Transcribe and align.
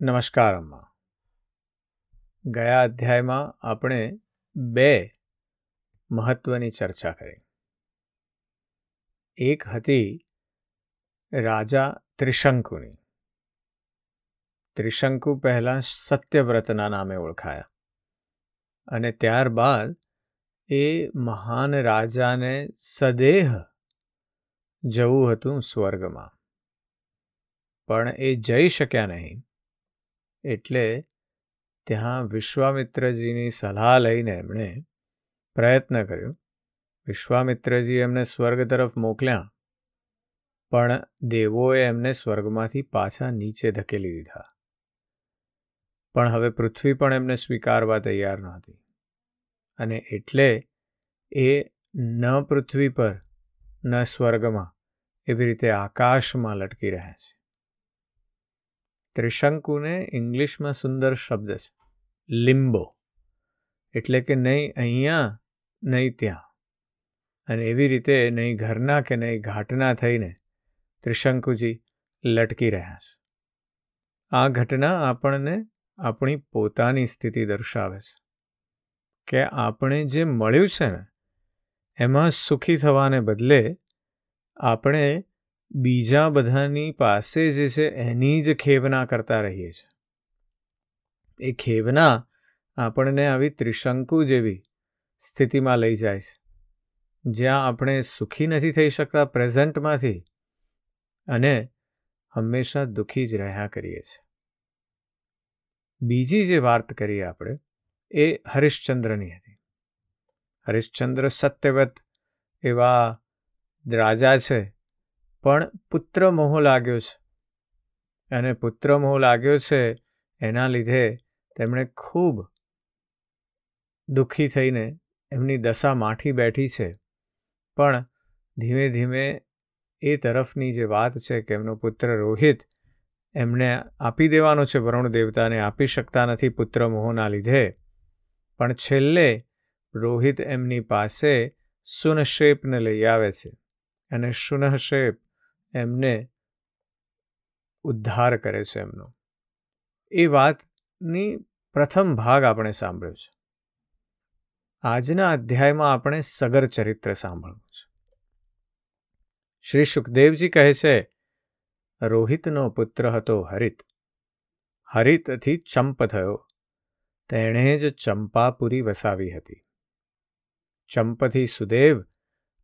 નમસ્કાર, 0.00 0.54
અમ્મા. 0.54 0.94
ગયા 2.44 2.82
અધ્યાયમાં 2.82 3.66
આપણે 3.66 4.20
બે 4.56 5.14
મહત્વની 6.10 6.70
ચર્ચા 6.70 7.12
કરી. 7.12 7.36
એક 9.36 9.68
હતી 9.68 10.26
રાજા 11.32 12.00
ત્રિશંકુની. 12.18 12.96
ત્રિશંકુ 14.76 15.38
પહેલાં 15.38 15.80
સત્યવ્રતના 15.80 16.88
નામે 16.88 17.16
ઓળખાયા 17.16 17.70
અને 18.86 19.12
ત્યારબાદ 19.12 19.96
એ 20.68 21.08
મહાન 21.08 21.82
રાજાને 21.82 22.68
સદેહ 22.78 23.50
જવું 24.84 25.32
હતું 25.32 25.62
સ્વર્ગમાં. 25.62 26.38
પણ 27.86 28.08
એ 28.08 28.34
જઈ 28.34 28.68
શક્યા 28.68 29.06
નહીં. 29.06 29.42
એટલે 30.46 31.04
ત્યાં 31.86 32.26
વિશ્વામિત્રજીની 32.26 33.50
સલાહ 33.50 33.98
લઈને 33.98 34.30
એમણે 34.30 34.84
પ્રયત્ન 35.56 36.04
કર્યો. 36.04 36.32
વિશ્વામિત્રજી 37.06 37.94
એમને 37.96 38.24
સ્વર્ગ 38.24 38.70
તરફ 38.70 38.96
મોકલ્યા, 38.96 39.52
પણ 40.70 41.06
દેવોએ 41.20 41.82
એમને 41.84 42.12
સ્વર્ગમાંથી 42.12 42.82
પાછા 42.82 43.30
નીચે 43.30 43.70
ધકેલી 43.70 44.12
દીધા. 44.12 44.48
પણ 46.14 46.32
હવે 46.32 46.50
પૃથ્વી 46.50 46.92
પણ 46.92 47.14
એમને 47.14 47.34
સ્વીકારવા 47.34 47.98
તૈયાર 47.98 48.38
નહોતી. 48.38 48.78
અને 49.78 49.96
એટલે 50.12 50.68
એ 51.32 51.64
ન 51.94 52.42
પૃથ્વી 52.42 52.88
પર, 52.88 53.14
ન 53.84 54.02
સ્વર્ગમાં 54.02 54.74
એવી 55.26 55.46
રીતે 55.46 55.70
આકાશમાં 55.70 56.56
લટકી 56.56 56.90
રહ્યા 56.90 57.12
છે. 57.12 57.35
ત્રિશંકુને 59.16 60.08
ઇંગ્લિશમાં 60.12 60.72
સુંદર 60.72 61.14
શબ્દ 61.14 61.56
છે, 61.56 61.72
લિમ્બો. 62.28 62.96
એટલે 63.94 64.20
કે 64.20 64.34
નહીં 64.34 64.72
અહીંયા, 64.76 65.38
નહીં 65.82 66.16
ત્યાં. 66.16 66.42
અને 67.48 67.64
એવી 67.64 67.88
રીતે 67.88 68.30
નહીં 68.30 68.56
ઘરના 68.56 69.00
કે 69.00 69.16
નહીં 69.16 69.40
ઘાટના 69.40 69.94
થઈને 69.94 70.34
ત્રિશંકુજી 71.04 71.82
લટકી 72.24 72.70
રહ્યા 72.70 72.98
છે. 72.98 73.12
આ 74.32 74.48
ઘટના 74.48 75.10
આપણને 75.10 75.56
આપણી 75.98 76.36
પોતાની 76.36 77.06
સ્થિતિ 77.06 77.46
દર્શાવે 77.46 78.00
છે 78.00 78.14
કે 79.28 79.42
આપણે 79.42 80.04
જે 80.04 80.24
મળ્યું 80.24 80.68
છે 80.68 80.90
ને, 80.90 81.02
એમાં 81.98 82.30
સુખી 82.30 82.76
થવાને 82.76 83.20
બદલે 83.20 83.76
આપણે 84.56 85.24
બીજા 85.70 86.28
બધાની 86.28 86.90
પાસે 86.90 87.50
જે 87.50 87.68
છે, 87.68 87.88
એની 87.88 88.42
જ 88.42 88.54
ખેવના 88.54 89.04
કરતા 89.04 89.40
રહીએ 89.40 89.72
છીએ. 89.72 89.88
એ 91.40 91.52
ખેવના 91.52 92.28
આપણને 92.76 93.26
આવી 93.26 93.50
ત્રિશંકુ 93.50 94.24
જેવી 94.24 94.62
સ્થિતિમાં 95.20 95.78
લઈ 95.78 95.96
જાય 95.96 96.20
છે. 96.20 96.42
જ્યાં 97.24 97.66
આપણે 97.66 98.00
સુખી 98.00 98.46
નથી 98.46 98.72
થઈ 98.72 98.90
શકતા 98.90 99.24
પ્રેઝન્ટમાંથી 99.24 100.24
અને 101.28 101.68
હંમેશા 102.30 102.84
દુઃખી 102.84 103.26
જ 103.26 103.34
રહ્યા 103.34 103.66
કરીએ 103.66 104.00
છીએ. 104.00 104.26
બીજી 106.00 106.44
જે 106.44 106.58
વાત 106.58 106.92
કરીએ 106.92 107.22
આપણે, 107.22 107.58
એ 108.10 108.42
હરિશ્ચંદ્રની 108.48 109.30
હતી. 109.30 109.58
હરિશ્ચંદ્ર 110.68 111.28
સત્યવત 111.28 111.94
એવા 112.62 113.22
રાજા 113.92 114.36
છે 114.36 114.75
પણ 115.42 115.70
પુત્ર 115.90 116.30
મોહ 116.30 116.60
લાગ્યો 116.60 116.98
છે. 116.98 117.18
અને 118.36 118.52
પુત્ર 118.52 118.98
મોહ 118.98 119.18
લાગ્યો 119.18 119.56
છે, 119.58 119.92
એના 120.40 120.68
લીધે 120.68 121.16
તેમણે 121.56 121.84
ખૂબ 121.96 122.48
દુઃખી 124.08 124.48
થઈને 124.48 124.98
એમની 125.32 125.56
દશા 125.56 125.94
માઠી 125.94 126.32
બેઠી 126.32 126.68
છે. 126.68 126.98
પણ 127.76 128.06
ધીમે 128.58 128.88
ધીમે 128.88 129.42
એ 130.00 130.16
તરફની 130.16 130.72
જે 130.72 130.84
વાત 130.84 131.18
છે 131.18 131.42
કે 131.42 131.54
એમનો 131.54 131.76
પુત્ર 131.76 132.16
રોહિત 132.16 132.60
એમને 133.34 133.82
આપી 134.00 134.28
દેવાનો 134.28 134.64
છે, 134.64 134.78
વરુણ 134.78 135.08
દેવતાને 135.08 135.60
આપી 135.60 135.86
શકતા 135.86 136.26
નથી 136.26 136.48
પુત્ર 136.48 136.88
મોહના 136.88 137.28
લીધે, 137.28 137.76
પણ 138.58 138.74
છેલ્લે 138.74 139.46
રોહિત 139.94 140.40
એમની 140.40 140.80
પાસે 140.80 141.56
સુનશેપને 141.84 142.80
લઈ 142.80 143.04
આવે 143.04 143.32
છે. 143.32 143.50
અને 144.10 144.30
શુનશેપ 144.30 145.25
એમને 145.76 146.28
ઉદ્ધાર 147.82 148.36
કરે 148.36 148.64
છે 148.64 148.80
એમનો. 148.80 149.16
એ 150.10 150.26
વાતની 150.26 151.36
પ્રથમ 151.72 152.14
ભાગ 152.14 152.42
આપણે 152.42 152.70
સાંભળ્યો 152.70 153.14
છે. 153.14 153.36
આજના 154.82 155.30
અધ્યાયમાં 155.30 155.92
આપણે 155.92 156.20
સગર 156.20 156.66
ચરિત્ર 156.66 157.12
સાંભળવું 157.12 157.60
છે. 157.60 157.92
શ્રી 159.60 159.84
સુખદેવજી 159.84 160.48
કહે 160.48 160.72
છે, 160.72 161.12
રોહિતનો 162.02 162.70
પુત્ર 162.70 163.10
હતો 163.10 163.42
હરિત. 163.42 163.82
હરિતથી 164.94 165.56
ચંપ 165.56 166.04
થયો. 166.04 166.48
તેણે 167.28 167.78
જ 167.78 167.94
ચંપાપુરી 167.94 168.80
વસાવી 168.80 169.36
હતી. 169.36 169.66
ચંપથી 170.88 171.46
સુદેવ 171.46 172.02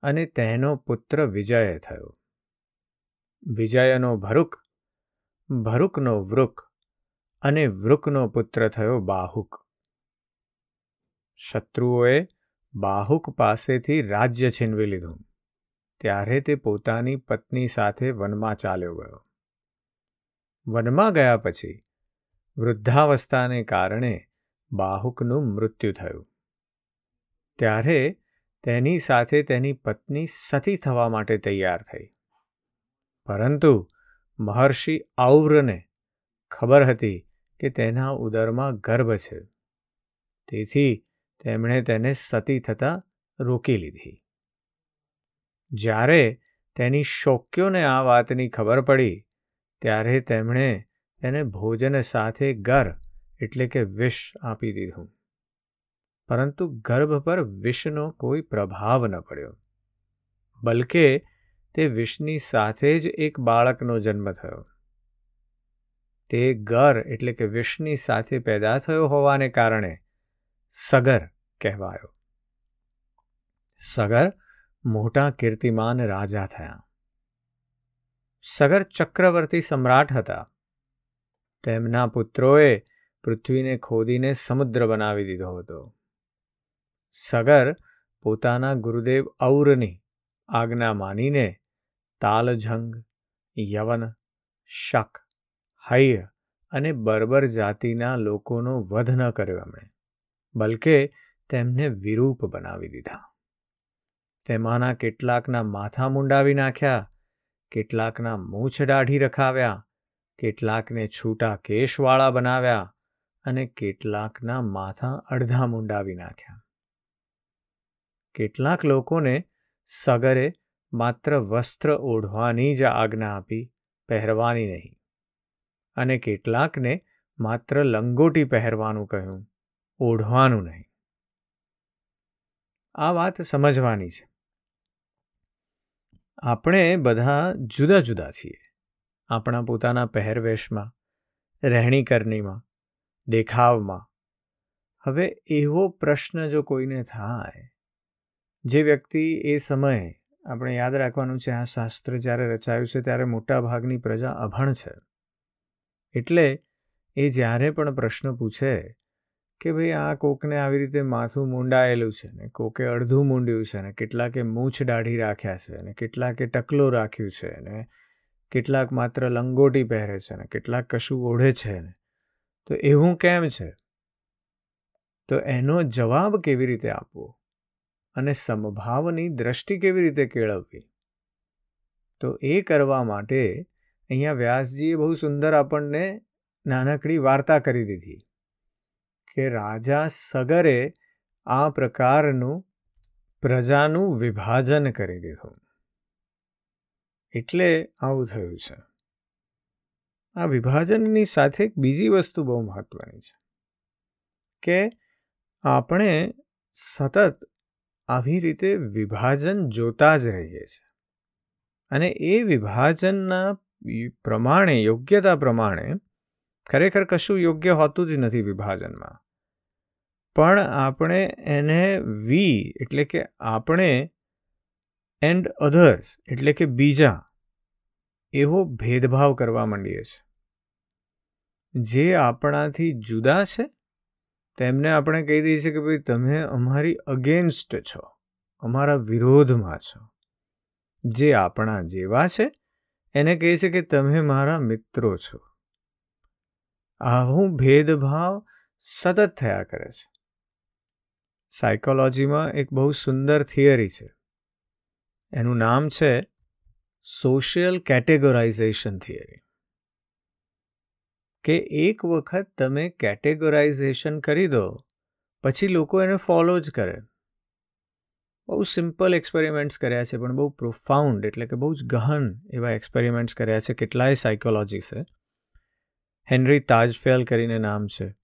અને 0.02 0.26
તેનો 0.26 0.76
પુત્ર 0.76 1.26
વિજય 1.26 1.78
થયો. 1.78 2.18
વિજયનો 3.46 4.16
ભરૂક, 4.16 4.56
ભરૂકનો 5.50 6.22
વૃક 6.22 6.60
અને 7.40 7.66
વૃકનો 7.66 8.28
પુત્ર 8.28 8.68
થયો 8.68 9.00
બાહુક. 9.00 9.66
શત્રુઓએ 11.36 12.26
બાહુક 12.74 13.30
પાસેથી 13.30 14.02
રાજ્ય 14.02 14.50
છીનવી 14.50 14.86
લીધું. 14.86 15.20
ત્યારે 16.00 16.40
તે 16.40 16.54
પોતાની 16.54 17.16
પત્ની 17.16 17.68
સાથે 17.68 18.10
વનમાં 18.10 18.54
ચાલ્યો 18.54 18.94
ગયો. 18.94 19.26
વનમાં 20.66 21.12
ગયા 21.12 21.36
પછી 21.36 21.84
વૃદ્ધાવસ્થાને 22.56 23.64
કારણે 23.64 24.20
બાહુકનું 24.72 25.54
મૃત્યુ 25.54 25.92
થયું. 25.92 26.28
ત્યારે 27.58 28.20
તેની 28.64 28.98
સાથે 28.98 29.42
તેની 29.42 29.72
પત્ની 29.72 30.26
સતી 30.26 30.76
થવા 30.76 31.08
માટે 31.08 31.38
તૈયાર 31.38 31.82
થઈ. 31.82 32.14
પરંતુ 33.26 33.90
મહર્ષિ 34.38 35.00
ઔવ્રને 35.18 35.82
ખબર 36.50 36.84
હતી 36.84 37.28
કે 37.60 37.70
તેના 37.70 38.08
ઉદરમાં 38.08 38.76
ગર્ભ 38.76 39.16
છે. 39.16 39.40
તેથી 40.48 41.06
તેમણે 41.44 41.82
તેને 41.82 42.12
સતી 42.12 42.60
થતાં 42.60 43.02
રોકી 43.40 43.76
લીધી. 43.76 44.22
જ્યારે 45.70 46.40
તેની 46.76 47.02
શોક્યોને 47.02 47.84
આ 47.84 48.00
વાતની 48.00 48.48
ખબર 48.48 48.80
પડી, 48.80 49.26
ત્યારે 49.82 50.20
તેમણે 50.20 50.84
તેને 51.20 51.42
ભોજન 51.42 52.00
સાથે 52.00 52.54
ગર 52.54 52.94
એટલે 53.40 53.66
કે 53.66 53.82
વિષ, 53.82 54.32
આપી 54.42 54.72
દીધું. 54.72 55.12
પરંતુ 56.28 56.68
ગર્ભ 56.68 57.22
પર 57.22 57.42
વિષનો 57.42 58.10
કોઈ 58.10 58.40
પ્રભાવ 58.40 59.06
ન 59.06 59.20
પડ્યો. 59.20 59.58
બલકે 60.62 61.31
તે 61.74 61.86
વિષની 61.86 62.38
સાથે 62.38 62.98
જ 62.98 63.06
એક 63.06 63.40
બાળકનો 63.40 63.98
જન્મ 63.98 64.32
થયો. 64.32 64.68
તે 66.30 66.54
ગર 66.54 66.98
એટલે 66.98 67.32
કે 67.32 67.46
વિષની 67.46 67.96
સાથે 67.96 68.38
પેદા 68.38 68.78
થયો 68.78 69.08
હોવાને 69.08 69.48
કારણે 69.48 69.98
સગર 70.70 71.20
કહેવાયો. 71.60 72.14
સગર 73.78 74.32
મોટા 74.84 75.30
કીર્તિમાન 75.30 76.06
રાજા 76.06 76.46
થયા. 76.46 76.86
સગર 78.42 78.82
ચક્રવર્તી 78.82 79.60
સમ્રાટ 79.60 80.12
હતા. 80.12 80.52
તેમના 81.64 82.06
પુત્રોએ 82.06 82.78
પૃથ્વીને 83.24 83.78
ખોદીને 83.78 84.32
સમુદ્ર 84.32 84.86
બનાવી 84.86 85.24
દીધો 85.24 85.56
હતો. 85.56 85.96
સગર 87.12 87.76
પોતાના 88.22 88.74
ગુરુદેવ 88.74 89.26
ઔરની 89.40 90.02
આજ્ઞા 90.48 90.92
માનીને 90.92 91.61
તાલજંગ 92.22 93.04
યવન, 93.58 94.12
શક 94.66 95.18
હૈય 95.90 96.28
અને 96.72 96.92
બર્બર 96.92 97.46
જાતિના 97.46 98.16
લોકોનો 98.16 98.80
વધ 98.82 99.10
ન 99.10 99.30
કર્યો 99.30 99.58
એમણે, 99.58 99.90
બલકે 100.54 100.96
તેમને 101.50 101.88
વિરૂપ 101.88 102.44
બનાવી 102.44 102.88
દીધા. 102.88 103.22
તેમાંના 104.44 104.94
કેટલાકના 104.94 105.62
માથા 105.62 106.08
મુંડાવી 106.08 106.54
નાખ્યા, 106.54 107.10
કેટલાકના 107.70 108.36
મૂછ 108.36 108.82
દાઢી 108.82 109.18
રખાવ્યા, 109.18 109.86
કેટલાકને 110.38 111.08
છૂટા 111.08 111.56
કેશવાળા 111.56 112.30
બનાવ્યા 112.30 112.94
અને 113.44 113.66
કેટલાકના 113.66 114.62
માથા 114.62 115.12
અડધા 115.26 115.66
મુંડાવી 115.66 116.14
નાખ્યા. 116.14 116.64
કેટલાક 118.34 118.84
લોકોને 118.84 119.44
સગરે 120.04 120.52
માત્ર 120.92 121.38
વસ્ત્ર 121.38 121.90
ઓઢવાની 121.90 122.76
જ 122.76 122.82
આજ્ઞા 122.82 123.36
આપી 123.36 123.72
પહેરવાની 124.08 124.66
નહીં. 124.66 124.96
અને 125.94 126.18
કેટલાકને 126.18 127.04
માત્ર 127.38 127.84
લંગોટી 127.84 128.44
પહેરવાનું 128.44 129.06
કહ્યું, 129.06 129.46
ઓઢવાનું 129.98 130.64
નહીં. 130.64 130.84
આ 132.94 133.10
વાત 133.10 133.40
સમજવાની 133.40 134.08
છે. 134.08 134.28
આપણે 136.42 136.96
બધા 136.96 137.52
જુદા 137.56 138.00
જુદા 138.00 138.30
છીએ. 138.30 138.58
આપણા 139.28 139.62
પોતાના 139.62 140.06
પહેરવેશમાં 140.06 140.96
રહેણી 141.68 142.04
કરણીમાં 142.04 142.62
દેખાવમાં. 143.26 144.08
હવે 145.00 145.36
એવો 145.46 145.88
પ્રશ્ન 145.88 146.48
જો 146.48 146.62
કોઈને 146.62 147.02
થાય, 147.02 147.70
જે 148.64 148.82
વ્યક્તિ 148.82 149.40
એ 149.44 149.58
સમયે 149.58 150.21
આપણે 150.44 150.76
યાદ 150.76 150.94
રાખવાનું 150.94 151.38
છે, 151.38 151.50
આ 151.50 151.64
શાસ્ત્ર 151.64 152.18
જ્યારે 152.18 152.54
રચાયું 152.54 152.86
છે, 152.86 153.00
ત્યારે 153.00 153.24
મોટા 153.24 153.60
ભાગની 153.60 153.96
પ્રજા 153.96 154.30
અભણ 154.30 154.72
છે. 154.72 154.90
એટલે 156.14 156.64
એ 157.16 157.30
જ્યારે 157.30 157.70
પણ 157.70 157.94
પ્રશ્ન 157.94 158.34
પૂછે 158.34 158.96
કે 159.60 159.72
ભાઈ 159.72 159.90
આ 159.90 160.14
કોકને 160.14 160.58
આવી 160.58 160.78
રીતે 160.78 161.02
માથું 161.02 161.48
મૂંડાયેલું 161.48 162.12
છે 162.12 162.32
ને, 162.32 162.48
કોકે 162.48 162.84
અડધું 162.84 163.26
મૂંડ્યું 163.26 163.64
છે 163.64 163.82
ને, 163.82 163.92
કેટલાકે 163.92 164.42
મૂછ 164.42 164.82
દાઢી 164.82 165.16
રાખ્યા 165.16 165.56
છે 165.56 165.82
ને, 165.82 165.92
કેટલાકે 165.92 166.46
ટકલો 166.46 166.90
રાખ્યું 166.90 167.30
છે 167.30 167.60
ને, 167.60 167.86
કેટલાક 168.50 168.92
માત્ર 168.92 169.30
લંગોટી 169.30 169.84
પહેરે 169.84 170.18
છે 170.18 170.36
ને, 170.36 170.44
કેટલાક 170.44 170.86
કશું 170.86 171.24
ઓઢે 171.24 171.52
છે 171.52 171.80
ને, 171.80 171.92
તો 172.66 172.74
એવું 172.74 173.16
કેમ 173.16 173.48
છે? 173.48 173.74
તો 175.28 175.38
એનો 175.38 175.82
જવાબ 175.82 176.40
કેવી 176.40 176.66
રીતે 176.66 176.90
આપવો? 176.90 177.38
અને 178.14 178.32
સમભાવની 178.32 179.28
દ્રષ્ટિ 179.28 179.78
કેવી 179.78 180.02
રીતે 180.02 180.26
કેળવવી? 180.26 180.90
તો 182.20 182.38
એ 182.42 182.62
કરવા 182.62 183.04
માટે 183.04 183.68
અહીંયા 184.10 184.32
વ્યાસજીએ 184.32 184.94
બહુ 184.94 185.14
સુંદર 185.14 185.54
આપણને 185.54 186.20
નાનકડી 186.66 187.18
વાર્તા 187.18 187.58
કરી 187.58 187.84
દીધી 187.84 188.26
કે 189.34 189.48
રાજા 189.48 190.06
સગરે 190.08 190.96
આ 191.46 191.70
પ્રકારનું 191.70 192.66
પ્રજાનું 193.42 194.18
વિભાજન 194.18 194.90
કરી 194.90 195.20
દીધું. 195.20 195.58
એટલે 197.32 197.88
આવું 197.98 198.26
થયું 198.26 198.56
છે. 198.56 198.74
આ 200.34 200.44
વિભાજનની 200.44 201.24
સાથે 201.24 201.64
એક 201.64 201.78
બીજી 201.78 202.08
વસ્તુ 202.08 202.44
બહુ 202.44 202.60
મહત્વની 202.60 203.20
છે 203.20 203.42
કે 204.62 204.98
આપણે 205.62 206.34
સતત 206.74 207.51
આવી 208.12 208.40
રીતે 208.40 208.70
વિભાજન 208.94 209.68
જોતા 209.68 210.16
જ 210.16 210.28
રહીએ 210.28 210.64
છીએ 210.66 210.88
અને 211.90 212.08
એ 212.08 212.42
વિભાજનના 212.42 213.48
પ્રમાણે, 214.24 214.74
યોગ્યતા 214.82 215.36
પ્રમાણે 215.36 215.86
ખરેખર 216.70 217.04
કશું 217.04 217.40
યોગ્ય 217.40 217.72
હોતું 217.72 218.08
જ 218.08 218.18
નથી 218.18 218.42
વિભાજનમાં. 218.42 219.16
પણ 220.36 220.58
આપણે 220.58 221.20
એને 221.46 221.82
વી 222.26 222.72
એટલે 222.80 223.04
કે 223.04 223.24
આપણે 223.40 223.88
એન્ડ 225.22 225.48
અધર્સ 225.60 226.16
એટલે 226.26 226.52
કે 226.52 226.66
બીજા 226.78 227.18
એવો 228.34 228.64
ભેદભાવ 228.64 229.34
કરવા 229.34 229.66
માંડીએ 229.66 230.02
છીએ 230.02 230.22
જે 231.74 232.06
આપણાથી 232.14 232.92
જુદા 233.08 233.42
છે 233.44 233.64
તેમને 234.58 234.92
આપણે 234.92 235.26
કહી 235.26 235.42
દઈએ 235.42 235.58
છીએ 235.58 235.72
કે 235.72 235.80
ભાઈ 235.80 235.98
તમે 235.98 236.38
અમારી 236.38 236.94
અગેન્સ્ટ 236.94 237.76
છો. 237.76 238.18
અમારા 238.58 238.94
વિરોધમાં 238.94 239.78
છો. 239.78 240.08
જે 241.04 241.32
આપણા 241.34 241.82
જેવા 241.82 242.26
છે, 242.26 242.52
એને 243.14 243.36
કહે 243.36 243.56
છે 243.56 243.70
કે 243.70 243.82
તમે 243.82 244.20
મારા 244.20 244.58
મિત્રો 244.58 245.16
છો. 245.16 245.38
આવું 247.00 247.56
ભેદભાવ 247.56 248.46
સતત 248.82 249.34
થયા 249.38 249.62
કરે 249.62 249.90
છે. 249.90 250.10
સાયકોલોજીમાં 251.50 252.50
એક 252.50 252.72
બહુ 252.72 252.90
સુંદર 252.90 253.42
થિયરી 253.42 253.88
છે. 253.88 254.14
એનું 255.32 255.56
નામ 255.56 255.88
છે 255.88 256.22
સોશિયલ 257.02 257.78
કેટેગોરાઇઝેશન 257.78 258.98
થિયરી 258.98 259.41
કે 261.44 261.56
એક 261.56 262.04
વખત 262.04 262.46
તમે 262.58 262.88
કેટેગોરાઇઝેશન 262.88 264.20
કરી 264.20 264.46
દો, 264.46 264.76
પછી 265.42 265.68
લોકો 265.68 266.02
એને 266.02 266.16
ફોલો 266.16 266.60
જ 266.60 266.70
કરે. 266.70 266.98
બહુ 268.48 268.62
સિમ્પલ 268.62 269.14
એક્સપેરિમેન્ટ્સ 269.14 269.78
કર્યા 269.78 270.04
છે, 270.04 270.16
પણ 270.16 270.36
બહુ 270.36 270.48
પ્રોફાઉન્ડ 270.48 271.24
એટલે 271.24 271.46
કે 271.46 271.56
બહુ 271.56 271.74
જ 271.74 271.84
ગહન 271.84 272.40
એવા 272.54 272.70
એક્સપેરિમેન્ટ્સ 272.70 273.34
કર્યા 273.34 273.60
છે 273.60 273.74
કેટલાય 273.74 274.14
સાયકોલોજી 274.14 274.80
છે 274.80 275.04
હેનરી 276.30 276.60
તાજફેલ 276.60 277.24
કરીને 277.24 277.58
નામ 277.58 277.86
છે. 277.86 278.14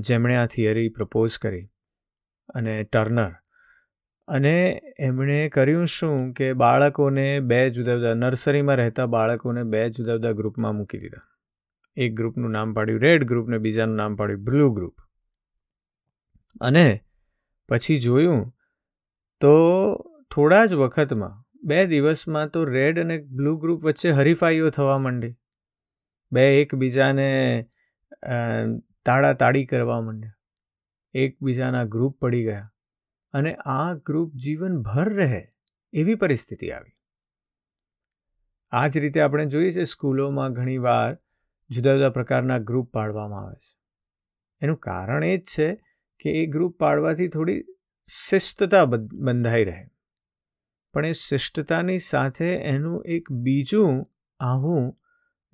જેમણે 0.00 0.36
આ 0.36 0.46
થિયરી 0.46 0.88
પ્રપોઝ 0.88 1.38
કરી. 1.38 1.68
અને 2.54 2.84
ટર્નર. 2.84 3.32
અને 4.28 4.80
એમણે 4.98 5.48
કર્યું 5.48 5.86
શું 5.86 6.32
કે 6.32 6.52
બાળકોને 6.52 7.40
બે 7.40 7.70
જુદા 7.70 7.94
જુદા 7.94 8.14
નર્સરીમાં 8.14 8.76
રહેતા 8.76 9.06
બાળકોને 9.06 9.62
બે 9.62 9.90
જુદા 9.90 10.12
જુદા 10.12 10.32
ગ્રુપમાં 10.32 10.74
મૂકી 10.74 10.98
દીધા. 10.98 11.37
એક 11.98 12.14
ગ્રુપનું 12.14 12.50
નામ 12.50 12.72
પાડ્યું, 12.74 13.00
રેડ 13.00 13.24
ગ્રુપ 13.24 13.48
ને 13.48 13.58
બીજાનું 13.58 13.96
નામ 13.96 14.16
પાડ્યું, 14.16 14.44
બ્લુ 14.44 14.70
ગ્રુપ. 14.74 14.94
અને 16.60 17.00
પછી 17.68 17.98
જોયું 17.98 18.44
તો 19.40 19.52
થોડા 20.34 20.66
જ 20.66 20.74
વખતમાં, 20.74 21.34
બે 21.62 21.86
દિવસમાં 21.86 22.50
તો 22.50 22.64
રેડ 22.64 23.00
અને 23.00 23.18
બ્લુ 23.18 23.56
ગ્રુપ 23.58 23.84
વચ્ચે 23.84 24.10
હરીફાઈઓ 24.10 24.70
થવા 24.70 24.98
માંડી. 24.98 25.34
બે 26.32 26.46
એકબીજાને 26.62 27.28
તાળા 29.06 29.32
તાડી 29.32 29.66
કરવા 29.66 30.00
માંડ્યા. 30.00 30.34
એકબીજાના 31.14 31.84
ગ્રુપ 31.84 32.18
પડી 32.18 32.44
ગયા. 32.44 32.72
અને 33.32 33.54
આ 33.54 33.94
ગ્રુપ 33.94 34.34
જીવનભર 34.34 35.08
રહે 35.14 35.42
એવી 35.92 36.14
પરિસ્થિતિ 36.14 36.70
આવી. 36.70 36.94
આ 38.70 38.86
જ 38.86 38.98
રીતે 38.98 39.20
આપણે 39.20 39.46
જોઈએ 39.46 39.72
છે 39.72 39.84
સ્કૂલોમાં 39.84 40.52
ઘણીવાર 40.52 41.16
જુદા 41.70 41.94
જુદા 41.94 42.10
પ્રકારના 42.10 42.58
ગ્રુપ 42.58 42.92
પાડવામાં 42.92 43.40
આવે 43.40 43.54
છે. 43.54 43.78
એનું 44.60 44.76
કારણ 44.76 45.24
એ 45.24 45.36
જ 45.36 45.44
છે 45.44 45.74
કે 46.20 46.30
એ 46.30 46.46
ગ્રુપ 46.46 46.78
પાડવાથી 46.78 47.28
થોડી 47.28 47.64
શિસ્તતા 48.28 48.84
બંધાઈ 49.12 49.64
રહે. 49.64 49.86
પણ 50.92 51.06
એ 51.06 51.12
શિષ્ટતાની 51.12 51.98
સાથે 51.98 52.46
એનું 52.46 53.04
એક 53.06 53.32
બીજું 53.32 54.06
આવું 54.40 55.00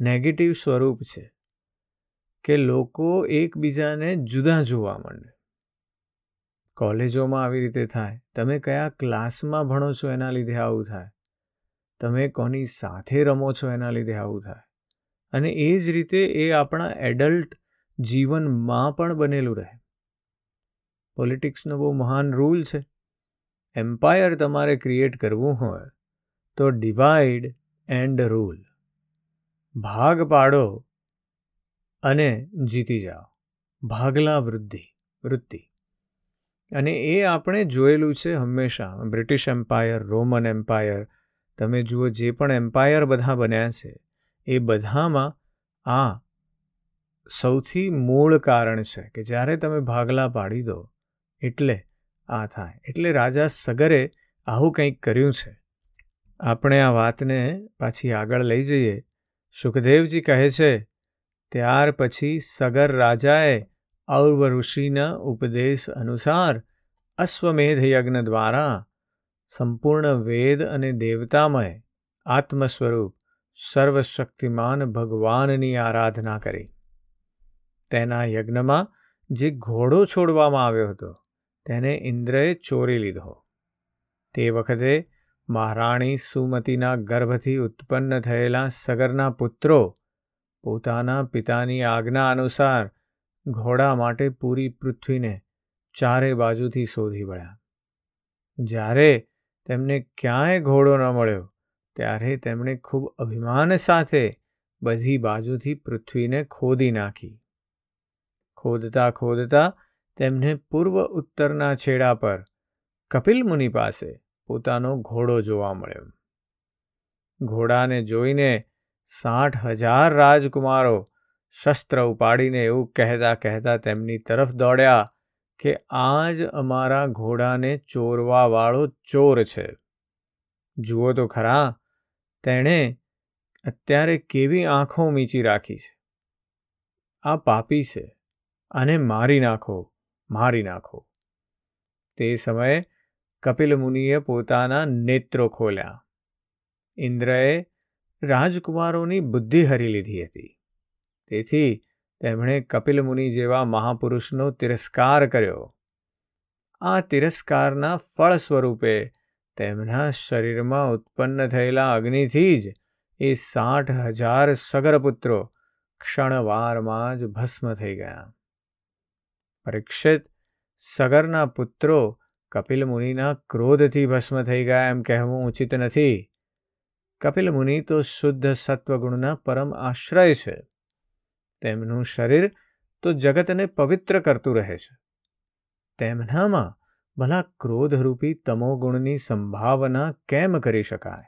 નેગેટિવ 0.01 0.53
સ્વરૂપ 0.53 1.03
છે 1.03 1.35
કે 2.45 2.57
લોકો 2.57 3.27
એકબીજાને 3.27 4.17
જુદા 4.17 4.63
જોવા 4.63 4.99
માંડે. 4.99 5.31
કોલેજોમાં 6.77 7.45
આવી 7.45 7.61
રીતે 7.61 7.87
થાય. 7.87 8.21
તમે 8.37 8.59
કયા 8.59 8.89
ક્લાસમાં 8.89 9.69
ભણો 9.69 9.93
છો 9.93 10.11
એના 10.11 10.31
લીધે 10.31 10.57
આવું 10.57 10.85
થાય. 10.85 11.09
તમે 12.01 12.29
કોની 12.29 12.65
સાથે 12.65 13.25
રમો 13.25 13.53
છો 13.53 13.71
એના 13.71 13.91
લીધે 13.91 14.15
આવું 14.15 14.43
થાય. 14.43 14.64
અને 15.35 15.51
એ 15.51 15.79
જ 15.79 15.91
રીતે 15.91 16.27
એ 16.27 16.51
આપણા 16.51 16.91
એડલ્ટ 16.91 17.59
જીવનમાં 17.99 18.97
પણ 18.97 19.15
બનેલું 19.15 19.57
રહે. 19.57 19.81
પોલિટિક્સનો 21.17 21.79
બહુ 21.79 21.93
મહાન 21.93 22.33
રૂલ 22.33 22.63
છે. 22.63 22.85
એમ્પાયર 23.75 24.35
તમારે 24.35 24.77
ક્રિએટ 24.77 25.17
કરવું 25.17 25.55
હોય 25.55 25.81
તો 26.57 26.71
ડિવાઈડ 26.71 27.55
એન્ડ 27.89 28.21
રૂલ. 28.21 28.59
ભાગ 29.77 30.23
પાડો 30.23 30.87
અને 32.03 32.51
જીતી 32.65 33.01
જાઓ. 33.01 33.25
ભાગલા 33.87 34.39
વૃદ્ધિ, 34.39 34.97
વૃત્તિ. 35.25 35.59
અને 36.77 36.93
એ 36.93 37.23
આપણે 37.23 37.65
જોયેલું 37.65 38.15
છે 38.15 38.35
હંમેશા. 38.35 38.97
બ્રિટિશ 39.05 39.49
એમ્પાયર, 39.49 40.03
રોમન 40.03 40.47
એમ્પાયર, 40.47 41.09
તમે 41.59 41.83
જુઓ 41.83 42.09
જે 42.09 42.31
પણ 42.31 42.53
એમ્પાયર 42.53 43.05
બધા 43.05 43.35
બન્યા 43.35 43.71
છે 43.71 43.97
એ 44.47 44.59
બધામાં 44.59 45.37
આ 45.91 46.21
સૌથી 47.41 47.89
મૂળ 47.89 48.39
કારણ 48.39 48.83
છે 48.83 49.03
કે 49.09 49.23
જ્યારે 49.23 49.57
તમે 49.57 49.81
ભાગલા 49.81 50.29
પાડી 50.29 50.63
દો, 50.63 50.93
એટલે 51.43 51.87
આ 52.29 52.47
થાય. 52.47 52.81
એટલે 52.89 53.13
રાજા 53.13 53.47
સગરે 53.47 54.11
આવું 54.47 54.73
કંઈક 54.73 55.03
કર્યું 55.03 55.33
છે. 55.33 55.57
આપણે 56.41 56.81
આ 56.81 56.91
વાતને 56.91 57.69
પાછી 57.79 58.13
આગળ 58.13 58.43
લઈ 58.43 58.63
જઈએ. 58.63 59.05
સુખદેવજી 59.63 60.21
કહે 60.21 60.51
છે, 60.51 60.89
ત્યાર 61.53 61.91
પછી 61.91 62.39
સગર 62.39 62.97
રાજાએ 62.97 63.67
ઔર્વ 64.09 64.49
ઋષિના 64.49 65.15
ઉપદેશ 65.15 65.91
અનુસાર 65.91 66.63
અશ્વમેધ 67.19 67.85
યજ્ઞ 67.85 68.21
દ્વારા 68.21 68.87
સંપૂર્ણ 69.57 70.07
વેદ 70.07 70.63
અને 70.63 70.93
દેવતામય 70.93 71.83
આત્મ 72.27 72.67
સ્વરૂપ 72.67 73.17
સર્વશક્તિમાન 73.73 74.85
ભગવાનની 74.85 75.77
આરાધના 75.77 76.39
કરી. 76.39 76.69
તેના 77.91 78.25
યજ્ઞમાં 78.25 78.87
જે 79.31 79.51
ઘોડો 79.51 80.05
છોડવામાં 80.05 80.67
આવ્યો 80.67 80.91
હતો, 80.91 81.25
તેને 81.67 82.01
ઇન્દ્રએ 82.05 82.55
ચોરી 82.55 82.99
લીધો. 82.99 83.47
તે 84.35 84.51
વખતે 84.51 85.11
મહારાણી 85.49 86.17
સુમતીના 86.17 86.97
ગર્ભથી 86.97 87.57
ઉત્પન્ન 87.57 88.21
થયેલા 88.21 88.69
સગરના 88.69 89.31
પુત્રો 89.31 89.99
પોતાના 90.63 91.23
પિતાની 91.23 91.83
આજ્ઞા 91.83 92.31
અનુસાર 92.31 92.91
ઘોડા 93.47 93.95
માટે 93.95 94.29
પૂરી 94.29 94.69
પૃથ્વીને 94.69 95.41
ચારે 95.99 96.35
બાજુથી 96.35 96.85
શોધી 96.85 97.23
વળ્યા. 97.23 97.61
જ્યારે 98.59 99.29
તેમને 99.67 100.01
ક્યાંય 100.01 100.61
ઘોડો 100.61 100.99
ન 100.99 101.01
મળ્યો 101.01 101.54
ત્યારે 101.97 102.37
તેમણે 102.37 102.77
ખૂબ 102.77 103.15
અભિમાન 103.19 103.77
સાથે 103.77 104.41
બધી 104.83 105.19
બાજુથી 105.19 105.75
પૃથ્વીને 105.75 106.45
ખોદી 106.45 106.91
નાખી. 106.91 107.41
ખોદતા 108.57 109.11
ખોદતા 109.11 109.77
તેમને 110.17 110.55
પૂર્વ 110.55 111.05
ઉત્તરના 111.05 111.75
છેડા 111.75 112.15
પર 112.15 112.45
કપિલ 113.11 113.43
મુનિ 113.43 113.69
પાસે 113.69 114.25
પોતાનો 114.47 115.01
ઘોડો 115.01 115.41
જોવા 115.41 115.73
મળ્યો. 115.73 116.11
ઘોડાને 117.41 118.03
જોઈને 118.03 118.65
સાઠ 119.23 119.67
હજાર 119.67 120.15
રાજકુમારો 120.15 121.13
શસ્ત્ર 121.63 122.03
ઉપાડીને 122.03 122.65
એવું 122.65 122.91
કહેતા 122.91 123.35
કહેતા 123.35 123.77
તેમની 123.77 124.19
તરફ 124.19 124.53
દોડ્યા 124.53 125.13
કે 125.59 125.77
આજ 125.91 126.43
અમારા 126.43 127.07
ઘોડાને 127.07 127.77
ચોરવાવાળો 127.77 128.87
ચોર 128.87 129.45
છે. 129.45 129.77
જુઓ 130.79 131.13
તો 131.13 131.27
ખરા 131.27 131.81
તેણે 132.45 132.99
અત્યારે 133.65 134.19
કેવી 134.19 134.65
આંખો 134.65 135.11
મીચી 135.11 135.43
રાખી 135.43 135.77
છે? 135.77 135.99
આ 137.23 137.37
પાપી 137.37 137.85
છે 137.85 138.17
અને 138.71 138.99
મારી 138.99 139.41
નાખો 139.41 139.93
મારી 140.31 140.63
નાખો. 140.63 141.07
તે 142.17 142.37
સમયે 142.37 142.85
કપિલ 143.43 143.77
મુનિએ 143.77 144.19
પોતાના 144.19 144.85
નેત્રો 144.85 145.49
ખોલ્યા. 145.49 146.05
ઇન્દ્રએ 146.97 147.67
રાજકુમારોની 148.23 149.21
બુદ્ધિ 149.21 149.65
હરી 149.65 149.89
લીધી 149.89 150.25
હતી. 150.25 150.61
તેથી 151.27 151.83
તેમણે 152.21 152.61
કપિલ 152.61 153.03
મુનિ 153.03 153.31
જેવા 153.31 153.65
મહાપુરુષનો 153.65 154.51
તિરસ્કાર 154.51 155.27
કર્યો. 155.27 155.77
આ 156.81 157.01
તિરસ્કારના 157.01 157.97
ફળ 157.97 158.37
સ્વરૂપે 158.37 159.13
તેમના 159.57 160.11
શરીરમાં 160.11 160.91
ઉત્પન્ન 160.91 161.49
થયેલા 161.49 161.95
અગ્નિથી 161.95 162.61
જ 162.61 162.75
એ 163.19 163.35
સાઠ 163.35 163.91
હજાર 163.91 164.55
સગરપુત્રો 164.55 165.53
ક્ષણવારમાં 166.01 167.19
જ 167.19 167.25
ભસ્મ 167.25 167.75
થઈ 167.75 167.97
ગયા. 167.97 168.35
પરીક્ષિત 169.65 170.23
સગરના 170.79 171.47
પુત્રો 171.47 172.21
કપિલ 172.53 172.85
મુનિના 172.85 173.35
ક્રોધથી 173.35 174.07
ભસ્મ 174.07 174.43
થઈ 174.43 174.65
ગયા 174.65 174.89
એમ 174.89 175.03
કહેવું 175.03 175.47
ઉચિત 175.47 175.75
નથી. 175.75 176.31
કપિલ 177.21 177.51
મુનિ 177.51 177.81
તો 177.81 178.01
શુદ્ધ 178.01 178.53
સત્વગુણના 178.53 179.35
પરમ 179.35 179.75
આશ્રય 179.75 180.35
છે. 180.35 180.69
તેમનું 181.63 182.05
શરીર 182.05 182.53
તો 183.03 183.13
જગતને 183.13 183.67
પવિત્ર 183.67 184.21
કરતું 184.21 184.57
રહે 184.57 184.77
છે. 184.77 184.97
તેમનામાં 185.99 186.84
ભલા 187.17 187.43
ક્રોધરૂપી 187.61 188.35
તમોગુણની 188.35 189.17
સંભાવના 189.19 190.13
કેમ 190.29 190.59
કરી 190.59 190.83
શકાય? 190.83 191.25